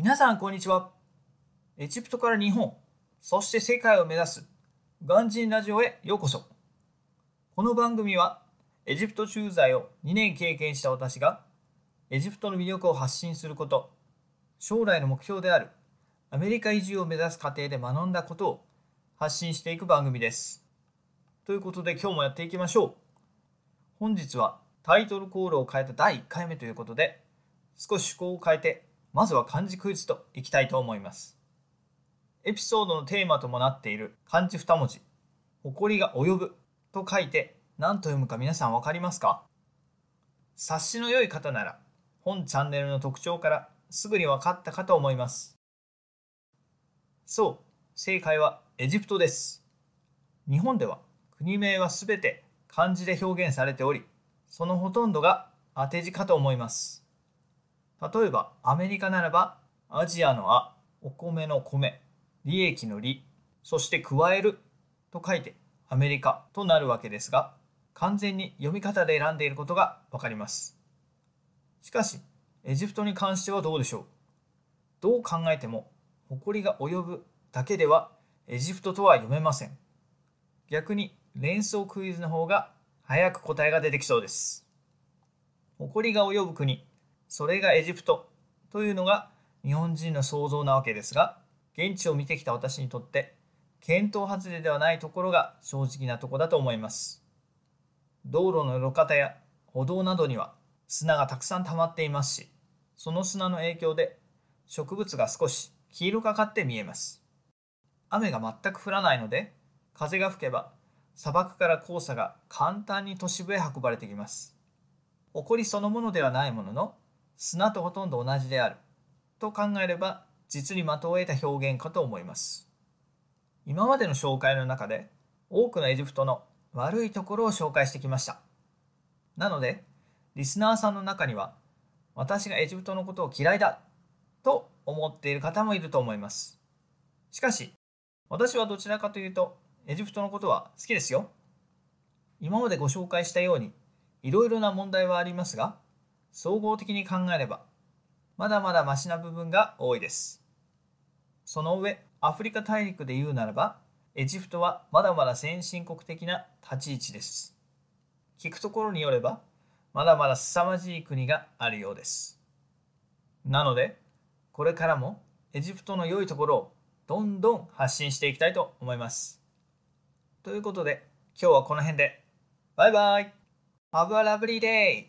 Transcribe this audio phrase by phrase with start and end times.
[0.00, 0.90] 皆さんこんにちは。
[1.76, 2.72] エジプトから日本、
[3.20, 4.48] そして世界を目指す
[5.04, 6.44] ガンジンラジオへようこそ。
[7.56, 8.40] この番組は
[8.86, 11.40] エジプト駐在を2年経験した私が
[12.10, 13.90] エジプトの魅力を発信すること、
[14.60, 15.66] 将来の目標である
[16.30, 18.64] アメリカ移住を目指す過程で学んだことを
[19.16, 20.64] 発信していく番組です。
[21.44, 22.94] ということで今日もやっていきましょう。
[23.98, 27.20] 本日はタイトルコールを変えた第1回目ということで
[27.76, 31.38] 少し趣向を変えてまずは漢字クイズといきたいと思います。
[32.44, 35.00] エピソードのテーマともなっている漢字2文字、
[35.62, 36.56] 誇りが及ぶ
[36.92, 39.42] と書いて何と読むか皆さんわかりますか？
[40.56, 41.78] 察しの良い方なら
[42.20, 45.56] 本チャンネルの特徴からすぐに分かったかと思います。
[47.26, 47.64] そう、
[47.94, 49.64] 正解はエジプトです。
[50.50, 50.98] 日本では
[51.36, 54.04] 国名はすべて漢字で表現されており、
[54.46, 57.04] そのほとんどが当て字かと思います。
[58.00, 62.00] 例えばアメリカならばアジアのあ、お米の米、
[62.44, 63.24] 利益の利、
[63.62, 64.58] そして加える
[65.10, 65.54] と書いて
[65.88, 67.54] アメリカとなるわけですが、
[67.94, 70.76] 完全に読み方で選んでいることがわかります。
[71.82, 72.20] しかし、
[72.64, 74.04] エジプトに関してはどうでしょう？
[75.00, 75.90] どう考えても、
[76.28, 78.10] 誇りが及ぶだけでは
[78.46, 79.76] エジプトとは読めません。
[80.70, 82.70] 逆に連想クイズの方が
[83.02, 84.66] 早く答えが出てきそうです。
[85.78, 86.84] 誇りが及ぶ国、
[87.28, 88.30] それがエジプト
[88.72, 89.30] というのが
[89.64, 91.38] 日本人の想像なわけですが、
[91.76, 93.36] 現地を見てきた私にとって、
[93.80, 97.22] 検討外れではないところが正直なとこだと思います。
[98.24, 100.54] 道路の路肩や歩道などには
[100.88, 102.48] 砂がたくさん溜まっていますし、
[102.96, 104.18] その砂の影響で
[104.66, 107.22] 植物が少し黄色がかって見えます。
[108.08, 109.54] 雨が全く降らないので、
[109.92, 110.72] 風が吹けば
[111.14, 114.56] 砂漠から黄砂が簡単に都市部へ運ばれてきます。
[115.34, 116.94] 埃そのものではないものの、
[117.40, 118.76] 砂とほとんど同じである
[119.38, 122.68] と考えれば実に的を得た表現かと思います。
[123.64, 125.08] 今までの紹介の中で
[125.48, 128.40] 多くのエジプトの悪いところを紹介してきました。
[129.36, 129.84] なので、
[130.34, 131.54] リスナーさんの中には
[132.16, 133.78] 私がエジプトのことを嫌いだ
[134.42, 136.60] と思っている方もいると思います。
[137.30, 137.72] しかし、
[138.28, 139.56] 私はどちらかというと
[139.86, 141.30] エジプトのことは好きですよ。
[142.40, 143.72] 今までご紹介したように
[144.24, 145.76] いろいろな問題はありますが、
[146.30, 147.62] 総合的に考えれば、
[148.36, 150.42] まだまだマシな部分が多いです。
[151.44, 153.78] その上、アフリカ大陸で言うならば、
[154.14, 157.56] エジプトはまだまだ先進国的な立ち位置です。
[158.38, 159.40] 聞くところによれば、
[159.94, 162.40] まだまだ凄まじい国があるようです。
[163.44, 163.98] なので、
[164.52, 165.22] これからも
[165.52, 166.72] エジプトの良いところを
[167.06, 169.40] どんどん発信していきたいと思います。
[170.42, 171.08] ということで、
[171.40, 172.24] 今日はこの辺で。
[172.76, 173.32] バイバイ
[173.92, 175.06] !Have a lovely day!